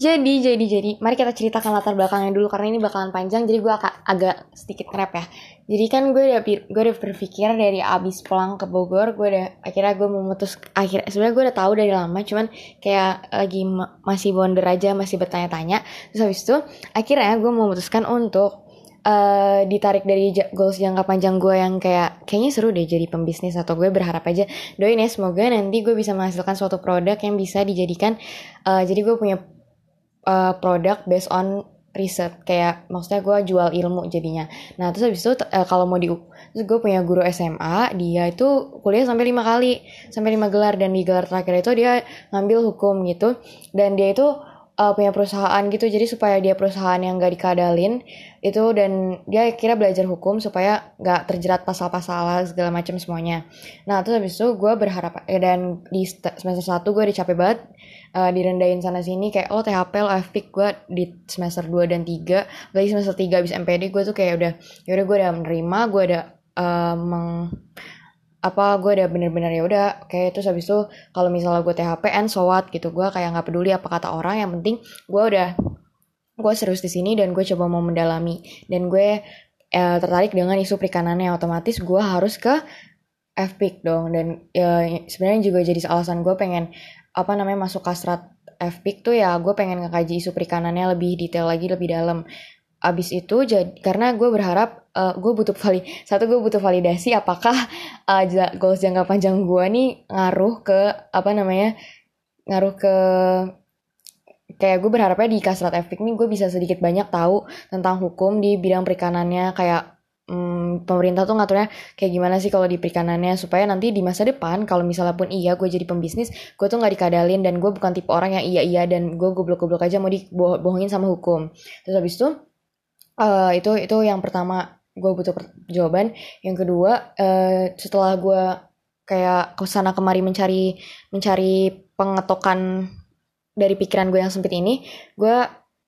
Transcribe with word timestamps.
Jadi, 0.00 0.40
jadi, 0.40 0.64
jadi, 0.64 0.90
mari 1.04 1.12
kita 1.12 1.36
ceritakan 1.36 1.76
latar 1.76 1.92
belakangnya 1.92 2.32
dulu 2.32 2.48
karena 2.48 2.72
ini 2.72 2.80
bakalan 2.80 3.12
panjang, 3.12 3.44
jadi 3.44 3.60
gue 3.60 3.68
agak, 3.68 3.94
agak 4.08 4.36
sedikit 4.56 4.88
ngerap 4.88 5.12
ya. 5.12 5.24
Jadi 5.68 5.84
kan 5.92 6.16
gue 6.16 6.24
udah, 6.24 6.40
gue 6.40 6.82
udah 6.88 6.96
berpikir 6.96 7.52
dari 7.52 7.84
abis 7.84 8.24
pulang 8.24 8.56
ke 8.56 8.64
Bogor, 8.64 9.12
gue 9.12 9.26
udah 9.28 9.46
akhirnya 9.60 9.92
gue 10.00 10.08
memutus 10.08 10.56
akhir 10.72 11.04
sebenarnya 11.04 11.34
gue 11.36 11.44
udah 11.52 11.56
tahu 11.60 11.72
dari 11.76 11.92
lama, 11.92 12.16
cuman 12.24 12.48
kayak 12.80 13.28
lagi 13.28 13.60
ma- 13.68 14.00
masih 14.00 14.32
wonder 14.32 14.64
aja, 14.64 14.96
masih 14.96 15.20
bertanya-tanya. 15.20 15.84
Terus 16.16 16.20
habis 16.24 16.40
itu 16.48 16.56
akhirnya 16.96 17.36
gue 17.36 17.52
memutuskan 17.52 18.08
untuk 18.08 18.72
eh 19.00 19.64
ditarik 19.64 20.04
dari 20.04 20.28
goals 20.52 20.76
jangka 20.76 21.08
panjang 21.08 21.40
gue 21.40 21.56
yang 21.56 21.80
kayak 21.80 22.24
kayaknya 22.28 22.50
seru 22.52 22.68
deh 22.68 22.84
jadi 22.84 23.08
pembisnis 23.08 23.56
atau 23.56 23.72
gue 23.72 23.88
berharap 23.88 24.20
aja 24.28 24.44
doain 24.76 25.00
ya 25.00 25.08
semoga 25.08 25.48
nanti 25.48 25.80
gue 25.80 25.96
bisa 25.96 26.12
menghasilkan 26.12 26.52
suatu 26.52 26.84
produk 26.84 27.16
yang 27.16 27.32
bisa 27.40 27.64
dijadikan 27.64 28.20
eh, 28.68 28.82
jadi 28.84 29.00
gue 29.00 29.16
punya 29.16 29.40
uh, 30.30 30.52
produk 30.62 31.02
based 31.10 31.26
on 31.34 31.66
riset. 31.90 32.46
Kayak 32.46 32.86
maksudnya 32.86 33.20
gue 33.20 33.36
jual 33.50 33.68
ilmu 33.74 34.06
jadinya. 34.06 34.46
Nah 34.78 34.94
terus 34.94 35.10
habis 35.10 35.26
itu 35.26 35.34
uh, 35.34 35.66
kalau 35.66 35.90
mau 35.90 35.98
di 35.98 36.06
terus 36.50 36.62
gue 36.66 36.78
punya 36.78 37.02
guru 37.02 37.22
SMA 37.30 37.94
dia 37.98 38.30
itu 38.30 38.78
kuliah 38.82 39.06
sampai 39.06 39.26
lima 39.26 39.42
kali 39.42 39.82
sampai 40.14 40.30
lima 40.38 40.46
gelar. 40.46 40.78
Dan 40.78 40.94
di 40.94 41.02
gelar 41.02 41.26
terakhir 41.26 41.66
itu 41.66 41.70
dia 41.82 42.06
ngambil 42.30 42.70
hukum 42.70 43.02
gitu. 43.10 43.42
Dan 43.74 43.98
dia 43.98 44.14
itu 44.14 44.26
uh, 44.80 44.92
punya 44.96 45.12
perusahaan 45.12 45.60
gitu. 45.68 45.84
Jadi 45.84 46.06
supaya 46.08 46.40
dia 46.40 46.56
perusahaan 46.56 46.96
yang 46.96 47.20
gak 47.20 47.36
dikadalin 47.36 48.00
itu 48.40 48.62
dan 48.72 49.20
dia 49.28 49.52
kira 49.52 49.76
belajar 49.76 50.08
hukum 50.08 50.40
supaya 50.40 50.96
gak 50.96 51.28
terjerat 51.28 51.68
pasal-pasal 51.68 52.48
segala 52.48 52.72
macam 52.72 52.96
semuanya. 52.96 53.44
Nah 53.84 54.00
terus 54.00 54.16
habis 54.16 54.40
itu 54.40 54.56
gue 54.56 54.72
berharap 54.80 55.28
eh, 55.28 55.36
dan 55.36 55.84
di 55.92 56.08
st- 56.08 56.40
semester 56.40 56.64
1 56.64 56.80
gue 56.88 57.04
dicapai 57.12 57.36
banget 57.36 57.60
uh, 58.16 58.32
direndahin 58.32 58.80
sana 58.80 59.04
sini. 59.04 59.28
Kayak 59.28 59.52
oh 59.52 59.60
THP 59.60 59.92
lo 60.00 60.08
FPIK 60.08 60.46
gue 60.48 60.68
di 60.88 61.04
semester 61.28 61.68
2 61.68 61.92
dan 61.92 62.00
3 62.08 62.72
lagi 62.72 62.86
semester 62.88 63.12
3 63.12 63.38
habis 63.44 63.52
MPD 63.52 63.92
gue 63.92 64.02
tuh 64.08 64.16
kayak 64.16 64.32
udah 64.40 64.52
yaudah 64.88 65.04
gue 65.04 65.16
udah 65.20 65.30
menerima 65.36 65.78
gue 65.92 66.02
udah 66.08 66.22
uh, 66.56 66.96
meng 66.96 67.28
apa 68.40 68.80
gue 68.80 68.96
udah 68.96 69.08
bener-bener 69.12 69.52
ya 69.52 69.62
udah 69.68 69.86
kayak 70.08 70.32
terus 70.32 70.48
habis 70.48 70.64
itu 70.64 70.88
kalau 71.12 71.28
misalnya 71.28 71.60
gue 71.60 71.74
THP 71.76 72.04
and 72.08 72.28
so 72.32 72.48
what 72.48 72.72
gitu. 72.72 72.88
Gue 72.88 73.08
kayak 73.12 73.36
nggak 73.36 73.46
peduli 73.52 73.70
apa 73.72 73.86
kata 73.88 74.08
orang 74.12 74.40
yang 74.40 74.50
penting 74.58 74.80
gue 75.08 75.22
udah 75.22 75.48
gue 76.40 76.52
serius 76.56 76.80
di 76.80 76.88
sini 76.88 77.12
dan 77.20 77.36
gue 77.36 77.44
coba 77.44 77.68
mau 77.68 77.84
mendalami. 77.84 78.40
Dan 78.64 78.88
gue 78.88 79.20
eh, 79.70 79.96
tertarik 80.00 80.32
dengan 80.32 80.56
isu 80.56 80.80
perikanannya 80.80 81.36
otomatis 81.36 81.76
gue 81.78 82.00
harus 82.00 82.40
ke 82.40 82.64
FPIK 83.36 83.76
dong. 83.84 84.04
Dan 84.16 84.26
ya, 84.56 84.88
sebenarnya 85.04 85.40
juga 85.52 85.60
jadi 85.60 85.80
alasan 85.84 86.24
gue 86.24 86.34
pengen 86.40 86.72
apa 87.12 87.32
namanya 87.36 87.68
masuk 87.68 87.84
kastrat 87.84 88.24
FPIK 88.60 88.96
tuh 89.00 89.14
ya 89.16 89.36
gue 89.40 89.52
pengen 89.56 89.84
ngekaji 89.84 90.20
isu 90.20 90.36
perikanannya 90.36 90.92
lebih 90.96 91.16
detail 91.16 91.48
lagi 91.48 91.66
lebih 91.68 91.88
dalam 91.88 92.28
abis 92.80 93.12
itu 93.12 93.44
jadi 93.44 93.76
karena 93.84 94.16
gue 94.16 94.28
berharap 94.32 94.88
eh, 94.96 95.14
gue 95.20 95.32
butuh 95.36 95.56
vali 95.56 95.84
satu 96.08 96.24
gue 96.24 96.40
butuh 96.40 96.60
validasi 96.60 97.12
apakah 97.12 97.54
uh, 98.08 98.24
goals 98.56 98.80
jangka 98.80 99.04
panjang 99.04 99.44
gue 99.44 99.64
nih 99.68 99.88
ngaruh 100.08 100.54
ke 100.64 100.80
apa 101.12 101.30
namanya 101.36 101.76
ngaruh 102.48 102.74
ke 102.74 102.94
kayak 104.60 104.78
gue 104.84 104.90
berharapnya 104.92 105.28
di 105.32 105.38
Kasrat 105.40 105.72
Efik 105.76 106.04
nih 106.04 106.16
gue 106.16 106.28
bisa 106.28 106.52
sedikit 106.52 106.80
banyak 106.80 107.08
tahu 107.08 107.48
tentang 107.72 108.00
hukum 108.00 108.40
di 108.44 108.60
bidang 108.60 108.84
perikanannya 108.84 109.56
kayak 109.56 110.00
hmm, 110.30 110.84
pemerintah 110.84 111.24
tuh 111.24 111.34
ngaturnya 111.36 111.68
kayak 111.96 112.12
gimana 112.12 112.36
sih 112.38 112.52
kalau 112.52 112.68
di 112.70 112.76
perikanannya 112.76 113.34
supaya 113.40 113.66
nanti 113.66 113.90
di 113.90 114.00
masa 114.00 114.28
depan 114.28 114.68
kalau 114.68 114.86
misalnya 114.86 115.16
pun 115.18 115.32
iya 115.32 115.56
gue 115.58 115.66
jadi 115.66 115.84
pembisnis 115.88 116.30
gue 116.30 116.66
tuh 116.66 116.78
nggak 116.78 116.92
dikadalin 116.96 117.40
dan 117.42 117.58
gue 117.58 117.70
bukan 117.72 117.92
tipe 117.96 118.10
orang 118.12 118.38
yang 118.38 118.44
iya 118.46 118.62
iya 118.62 118.82
dan 118.84 119.18
gue 119.18 119.28
goblok-goblok 119.32 119.82
aja 119.82 119.98
mau 119.98 120.12
dibohongin 120.12 120.88
sama 120.92 121.10
hukum. 121.10 121.50
Terus 121.84 121.94
habis 121.98 122.14
itu 122.16 122.28
eh, 123.20 123.50
itu 123.60 123.70
itu 123.76 123.96
yang 124.02 124.20
pertama 124.24 124.80
gue 124.96 125.10
butuh 125.14 125.32
per- 125.36 125.54
jawaban. 125.70 126.16
Yang 126.42 126.56
kedua 126.66 127.14
eh, 127.20 127.76
setelah 127.78 128.12
gue 128.16 128.42
kayak 129.10 129.58
ke 129.58 129.64
sana 129.66 129.90
kemari 129.90 130.22
mencari 130.22 130.78
mencari 131.10 131.74
pengetokan 131.98 132.86
dari 133.58 133.74
pikiran 133.74 134.08
gue 134.14 134.22
yang 134.22 134.30
sempit 134.30 134.54
ini 134.54 134.86
gue 135.18 135.36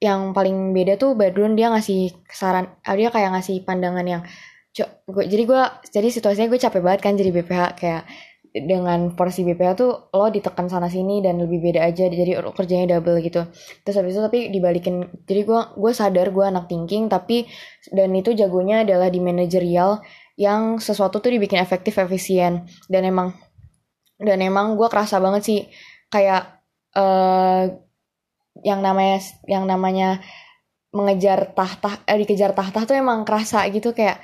yang 0.02 0.34
paling 0.34 0.74
beda 0.74 0.98
tuh 0.98 1.14
Badrun 1.14 1.54
dia 1.54 1.70
ngasih 1.70 2.10
saran 2.26 2.66
ah, 2.82 2.94
dia 2.98 3.14
kayak 3.14 3.38
ngasih 3.38 3.62
pandangan 3.62 4.02
yang 4.02 4.22
gue, 5.06 5.24
jadi 5.28 5.44
gue 5.46 5.62
jadi 5.94 6.08
situasinya 6.10 6.48
gue 6.50 6.58
capek 6.58 6.80
banget 6.82 7.00
kan 7.04 7.14
jadi 7.14 7.30
BPH 7.30 7.62
kayak 7.78 8.02
dengan 8.52 9.16
porsi 9.16 9.48
BPH 9.48 9.70
tuh 9.80 10.12
lo 10.12 10.28
ditekan 10.28 10.68
sana 10.68 10.92
sini 10.92 11.24
dan 11.24 11.40
lebih 11.40 11.64
beda 11.64 11.88
aja 11.88 12.04
jadi 12.04 12.44
kerjanya 12.52 13.00
double 13.00 13.24
gitu. 13.24 13.48
Terus 13.80 13.96
habis 13.96 14.12
itu 14.12 14.20
tapi 14.20 14.38
dibalikin 14.52 15.08
jadi 15.24 15.48
gue 15.48 15.60
gue 15.80 15.92
sadar 15.96 16.28
gue 16.28 16.44
anak 16.44 16.68
thinking 16.68 17.08
tapi 17.08 17.48
dan 17.88 18.12
itu 18.12 18.36
jagonya 18.36 18.84
adalah 18.84 19.08
di 19.08 19.24
manajerial 19.24 20.04
yang 20.36 20.76
sesuatu 20.76 21.24
tuh 21.24 21.32
dibikin 21.32 21.64
efektif 21.64 21.96
efisien. 21.96 22.68
Dan 22.92 23.08
emang 23.08 23.32
dan 24.20 24.44
emang 24.44 24.76
gue 24.76 24.88
kerasa 24.92 25.16
banget 25.16 25.42
sih 25.48 25.60
kayak 26.12 26.60
eh 26.92 27.72
yang 28.60 28.84
namanya 28.84 29.16
yang 29.48 29.64
namanya 29.64 30.20
mengejar 30.92 31.56
tahta 31.56 32.04
eh, 32.04 32.20
dikejar 32.20 32.52
tahta 32.52 32.84
tuh 32.84 33.00
emang 33.00 33.24
kerasa 33.24 33.64
gitu 33.72 33.96
kayak 33.96 34.20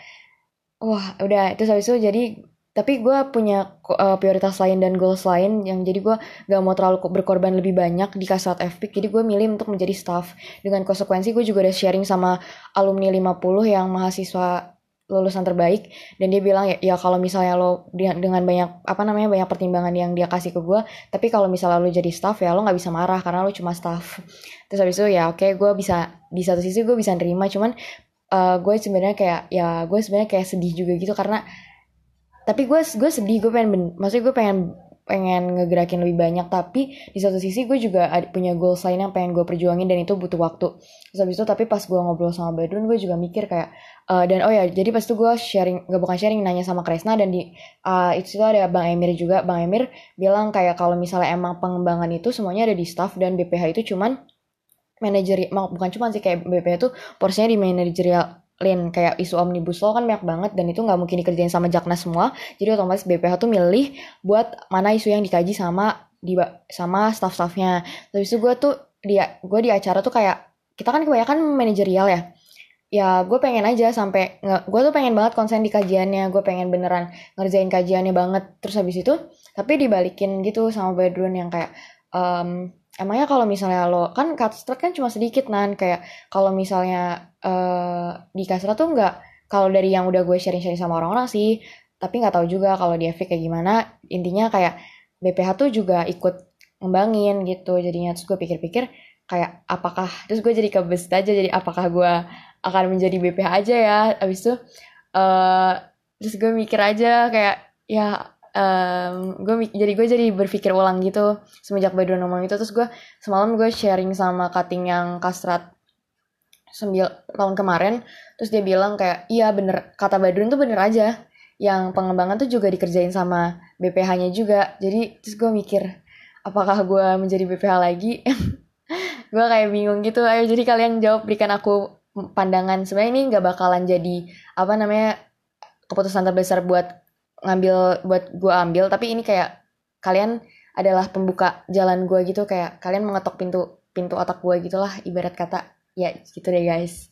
wah 0.84 1.16
udah. 1.16 1.56
Itu 1.56 1.64
habis 1.64 1.88
itu 1.88 1.96
jadi 1.96 2.44
tapi 2.78 3.02
gue 3.02 3.18
punya 3.34 3.74
eh, 3.90 4.16
prioritas 4.22 4.54
lain 4.62 4.78
dan 4.78 4.94
goals 4.94 5.26
lain 5.26 5.66
yang 5.66 5.82
jadi 5.82 5.98
gue 5.98 6.16
gak 6.46 6.62
mau 6.62 6.78
terlalu 6.78 7.02
ko- 7.02 7.10
berkorban 7.10 7.50
lebih 7.58 7.74
banyak 7.74 8.14
di 8.14 8.22
kasat 8.22 8.62
FPIK 8.62 9.02
jadi 9.02 9.08
gue 9.10 9.22
milih 9.26 9.58
untuk 9.58 9.74
menjadi 9.74 9.90
staff. 9.90 10.38
Dengan 10.62 10.86
konsekuensi 10.86 11.34
gue 11.34 11.42
juga 11.42 11.66
udah 11.66 11.74
sharing 11.74 12.06
sama 12.06 12.38
alumni 12.78 13.10
50 13.10 13.66
yang 13.66 13.90
mahasiswa 13.90 14.78
lulusan 15.10 15.42
terbaik. 15.42 15.90
Dan 16.22 16.30
dia 16.30 16.38
bilang 16.38 16.70
ya, 16.70 16.78
ya 16.78 16.94
kalau 16.94 17.18
misalnya 17.18 17.58
lo 17.58 17.90
dengan 17.98 18.46
banyak 18.46 18.86
apa 18.86 19.02
namanya 19.02 19.26
banyak 19.26 19.48
pertimbangan 19.50 19.90
yang 19.98 20.14
dia 20.14 20.30
kasih 20.30 20.54
ke 20.54 20.60
gue 20.62 20.80
tapi 21.10 21.32
kalau 21.34 21.50
misalnya 21.50 21.82
lo 21.82 21.90
jadi 21.90 22.12
staff 22.14 22.38
ya 22.44 22.54
lo 22.54 22.62
nggak 22.62 22.78
bisa 22.78 22.94
marah 22.94 23.18
karena 23.18 23.42
lo 23.42 23.50
cuma 23.50 23.74
staff. 23.74 24.22
Terus 24.70 24.78
habis 24.86 24.94
itu 25.02 25.18
ya 25.18 25.34
oke 25.34 25.58
gue 25.58 25.70
bisa 25.74 26.14
di 26.30 26.46
satu 26.46 26.62
sisi 26.62 26.86
gue 26.86 26.94
bisa 26.94 27.10
nerima. 27.18 27.50
Cuman 27.50 27.74
eh, 28.30 28.56
gue 28.62 28.74
sebenarnya 28.78 29.16
kayak 29.18 29.40
ya 29.50 29.82
gue 29.90 29.98
sebenarnya 29.98 30.30
kayak 30.30 30.46
sedih 30.46 30.72
juga 30.78 30.94
gitu 30.94 31.10
karena 31.18 31.42
tapi 32.48 32.62
gue 32.70 32.80
gue 33.00 33.10
sedih 33.16 33.38
gue 33.44 33.52
pengen 33.52 33.70
ben- 33.74 33.94
maksudnya 34.00 34.24
gue 34.32 34.36
pengen 34.40 34.58
pengen 35.08 35.56
ngegerakin 35.56 36.04
lebih 36.04 36.16
banyak. 36.20 36.46
Tapi 36.52 36.82
di 37.16 37.20
satu 37.24 37.40
sisi 37.40 37.64
gue 37.64 37.80
juga 37.80 38.12
punya 38.28 38.52
goals 38.60 38.84
lain 38.84 39.00
yang 39.08 39.12
pengen 39.16 39.32
gue 39.32 39.44
perjuangin 39.48 39.88
dan 39.88 40.04
itu 40.04 40.12
butuh 40.20 40.36
waktu. 40.36 40.68
Terus 41.12 41.20
habis 41.24 41.36
itu 41.40 41.44
tapi 41.48 41.64
pas 41.64 41.80
gue 41.80 41.96
ngobrol 41.96 42.32
sama 42.36 42.52
Badrun 42.52 42.84
gue 42.84 42.98
juga 43.00 43.16
mikir 43.16 43.48
kayak 43.48 43.68
eh, 44.12 44.24
dan 44.28 44.38
oh 44.44 44.52
ya 44.52 44.68
jadi 44.68 44.88
pas 44.92 45.00
itu 45.00 45.14
gue 45.16 45.32
sharing 45.40 45.88
gak 45.88 46.00
bukan 46.04 46.16
sharing 46.20 46.40
nanya 46.44 46.64
sama 46.68 46.84
Kresna 46.84 47.16
dan 47.16 47.32
di 47.32 47.56
eh, 47.88 48.12
itu 48.20 48.36
ada 48.44 48.68
Bang 48.68 48.84
Emir 48.92 49.16
juga. 49.16 49.40
Bang 49.48 49.64
Emir 49.64 49.88
bilang 50.20 50.52
kayak 50.52 50.76
kalau 50.76 50.96
misalnya 51.00 51.32
emang 51.32 51.56
pengembangan 51.64 52.12
itu 52.12 52.28
semuanya 52.28 52.68
ada 52.68 52.76
di 52.76 52.84
staff 52.84 53.16
dan 53.16 53.32
BPH 53.40 53.64
itu 53.72 53.96
cuman 53.96 54.12
manajeri 55.04 55.48
mak- 55.54 55.72
bukan 55.74 55.88
cuma 55.94 56.06
sih 56.14 56.20
kayak 56.24 56.44
BPH 56.44 56.74
itu 56.84 56.88
porsinya 57.22 57.48
di 57.52 57.56
manajerial 57.58 58.24
lane 58.58 58.90
kayak 58.90 59.22
isu 59.22 59.38
omnibus 59.38 59.78
law 59.82 59.94
kan 59.94 60.02
banyak 60.04 60.24
banget 60.26 60.50
dan 60.58 60.66
itu 60.66 60.82
nggak 60.82 60.98
mungkin 60.98 61.16
dikerjain 61.22 61.50
sama 61.50 61.70
Jaknas 61.70 62.02
semua. 62.02 62.34
Jadi 62.58 62.74
otomatis 62.74 63.06
BPH 63.06 63.38
tuh 63.38 63.50
milih 63.50 63.94
buat 64.26 64.50
mana 64.70 64.94
isu 64.94 65.14
yang 65.14 65.22
dikaji 65.22 65.54
sama 65.54 66.10
di 66.18 66.34
sama 66.66 67.14
staff-staffnya. 67.14 67.86
Terus 68.10 68.26
itu 68.34 68.38
gue 68.42 68.52
tuh 68.58 68.74
dia 69.02 69.38
gue 69.46 69.60
di 69.62 69.70
acara 69.70 70.02
tuh 70.02 70.10
kayak 70.10 70.42
kita 70.74 70.90
kan 70.90 71.06
kebanyakan 71.06 71.38
manajerial 71.54 72.06
ya. 72.10 72.20
Ya 72.88 73.22
gue 73.22 73.38
pengen 73.38 73.62
aja 73.68 73.94
sampai 73.94 74.42
gue 74.42 74.80
tuh 74.82 74.92
pengen 74.96 75.14
banget 75.14 75.36
konsen 75.38 75.62
di 75.62 75.70
kajiannya 75.70 76.32
gue 76.34 76.42
pengen 76.42 76.72
beneran 76.74 77.14
ngerjain 77.38 77.70
kajiannya 77.70 78.10
banget. 78.10 78.58
Terus 78.58 78.74
habis 78.82 78.96
itu 78.98 79.14
tapi 79.54 79.78
dibalikin 79.78 80.42
gitu 80.42 80.74
sama 80.74 80.98
Badrun 80.98 81.34
yang 81.38 81.50
kayak 81.52 81.70
em, 82.10 82.74
emangnya 82.98 83.26
kalau 83.30 83.46
misalnya 83.46 83.86
lo 83.86 84.10
kan 84.10 84.34
Katstrat 84.34 84.82
kan 84.82 84.90
cuma 84.90 85.14
sedikit 85.14 85.46
nan. 85.46 85.78
Kayak 85.78 86.02
kalau 86.26 86.50
misalnya 86.50 87.30
eh 87.38 88.17
di 88.34 88.44
Kastra 88.48 88.74
tuh 88.78 88.92
nggak 88.94 89.14
kalau 89.48 89.72
dari 89.72 89.92
yang 89.92 90.04
udah 90.08 90.22
gue 90.22 90.36
sharing-sharing 90.36 90.78
sama 90.78 91.00
orang-orang 91.00 91.26
sih 91.26 91.60
tapi 91.98 92.22
nggak 92.22 92.34
tahu 92.34 92.46
juga 92.46 92.78
kalau 92.78 92.94
di 92.94 93.10
FV 93.10 93.26
kayak 93.26 93.42
gimana. 93.42 93.72
Intinya 94.06 94.48
kayak 94.48 94.78
BPH 95.18 95.48
tuh 95.58 95.68
juga 95.74 96.06
ikut 96.06 96.34
ngembangin 96.78 97.42
gitu 97.44 97.74
jadinya. 97.82 98.14
Terus 98.14 98.26
gue 98.30 98.38
pikir-pikir 98.38 98.86
kayak 99.28 99.66
apakah 99.68 100.08
terus 100.30 100.40
gue 100.40 100.52
jadi 100.54 100.70
kebesit 100.72 101.12
aja 101.12 101.30
jadi 101.34 101.50
apakah 101.52 101.90
gue 101.92 102.12
akan 102.64 102.84
menjadi 102.94 103.18
BPH 103.18 103.48
aja 103.50 103.76
ya. 103.76 104.00
Abis 104.22 104.46
itu 104.46 104.54
eh 105.18 105.74
terus 106.22 106.34
gue 106.38 106.50
mikir 106.54 106.78
aja 106.78 107.30
kayak 107.30 107.56
ya 107.90 108.30
em, 108.54 109.38
gue 109.42 109.54
jadi 109.74 109.92
gue 109.98 110.06
jadi 110.06 110.26
berpikir 110.34 110.70
ulang 110.70 111.02
gitu 111.02 111.42
semenjak 111.66 111.98
Badrun 111.98 112.22
ngomong 112.22 112.46
itu. 112.46 112.54
Terus 112.54 112.70
gue 112.70 112.86
semalam 113.18 113.58
gue 113.58 113.68
sharing 113.74 114.14
sama 114.14 114.54
cutting 114.54 114.86
yang 114.86 115.18
kastrat 115.18 115.74
sembil 116.72 117.10
tahun 117.32 117.54
kemarin 117.58 117.94
terus 118.38 118.52
dia 118.54 118.62
bilang 118.62 118.94
kayak 118.94 119.26
iya 119.32 119.50
bener 119.50 119.92
kata 119.98 120.20
Badrun 120.20 120.52
tuh 120.52 120.60
bener 120.60 120.78
aja. 120.78 121.06
Yang 121.58 121.90
pengembangan 121.90 122.38
tuh 122.38 122.46
juga 122.46 122.70
dikerjain 122.70 123.10
sama 123.10 123.58
BPH-nya 123.82 124.30
juga. 124.30 124.78
Jadi 124.78 125.18
terus 125.18 125.34
gue 125.34 125.50
mikir 125.50 125.82
apakah 126.46 126.86
gue 126.86 127.06
menjadi 127.18 127.44
BPH 127.50 127.74
lagi? 127.82 128.12
Gue 129.34 129.44
kayak 129.44 129.68
bingung 129.68 130.00
gitu. 130.00 130.24
Ayo 130.24 130.48
jadi 130.48 130.64
kalian 130.64 131.04
jawab 131.04 131.28
berikan 131.28 131.52
aku 131.52 132.00
pandangan. 132.32 132.88
Sebenarnya 132.88 133.12
ini 133.12 133.22
nggak 133.28 133.44
bakalan 133.44 133.84
jadi 133.84 134.24
apa 134.56 134.72
namanya 134.80 135.20
keputusan 135.84 136.24
terbesar 136.24 136.64
buat 136.64 137.04
ngambil 137.44 138.08
buat 138.08 138.24
gue 138.32 138.48
ambil. 138.48 138.88
Tapi 138.88 139.12
ini 139.12 139.20
kayak 139.20 139.60
kalian 140.00 140.40
adalah 140.72 141.12
pembuka 141.12 141.60
jalan 141.68 142.08
gue 142.08 142.24
gitu. 142.24 142.48
Kayak 142.48 142.80
kalian 142.80 143.04
mengetok 143.04 143.36
pintu 143.36 143.84
pintu 143.92 144.16
otak 144.16 144.40
gue 144.40 144.64
gitulah 144.64 144.94
ibarat 145.04 145.36
kata 145.36 145.77
ya 145.98 146.14
gitu 146.30 146.46
deh 146.54 146.62
guys. 146.62 147.10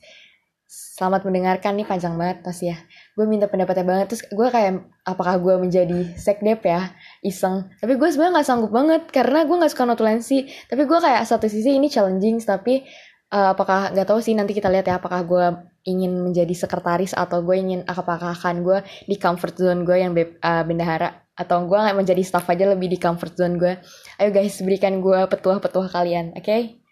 Selamat 0.66 1.22
mendengarkan 1.26 1.78
nih 1.78 1.86
panjang 1.86 2.14
banget 2.14 2.46
pasti 2.46 2.70
ya. 2.70 2.78
Gue 3.18 3.26
minta 3.26 3.50
pendapatnya 3.50 3.82
banget 3.82 4.06
terus 4.14 4.22
gue 4.30 4.48
kayak 4.48 4.86
apakah 5.02 5.42
gue 5.42 5.54
menjadi 5.58 6.14
sekdep 6.14 6.62
ya? 6.62 6.94
Iseng. 7.26 7.66
Tapi 7.82 7.98
gue 7.98 8.08
sebenarnya 8.08 8.40
nggak 8.40 8.48
sanggup 8.48 8.70
banget 8.70 9.02
karena 9.10 9.42
gue 9.42 9.56
nggak 9.58 9.72
suka 9.74 9.84
notulensi 9.84 10.46
tapi 10.70 10.86
gue 10.86 10.98
kayak 11.02 11.26
satu 11.26 11.50
sisi 11.50 11.74
ini 11.74 11.90
challenging 11.90 12.38
tapi 12.42 12.86
uh, 13.34 13.52
apakah 13.54 13.90
nggak 13.90 14.06
tahu 14.06 14.22
sih 14.22 14.38
nanti 14.38 14.54
kita 14.54 14.70
lihat 14.70 14.86
ya 14.86 15.02
apakah 15.02 15.26
gue 15.26 15.46
ingin 15.86 16.18
menjadi 16.18 16.54
sekretaris 16.54 17.14
atau 17.14 17.42
gue 17.46 17.56
ingin 17.58 17.80
apakah 17.86 18.34
akan 18.34 18.62
gue 18.66 18.78
di 19.06 19.18
comfort 19.18 19.54
zone 19.58 19.82
gue 19.82 19.96
yang 19.98 20.14
uh, 20.14 20.62
bendahara. 20.62 21.26
Atau 21.36 21.68
gue 21.68 21.76
menjadi 21.76 22.24
staff 22.24 22.48
aja 22.48 22.64
lebih 22.72 22.88
di 22.88 22.96
comfort 22.96 23.36
zone 23.36 23.60
gue 23.60 23.76
ayo 24.16 24.30
guys 24.32 24.56
berikan 24.64 25.04
gue 25.04 25.20
petuah-petuah 25.28 25.92
kalian 25.92 26.32
oke? 26.32 26.48
okay? 26.48 26.85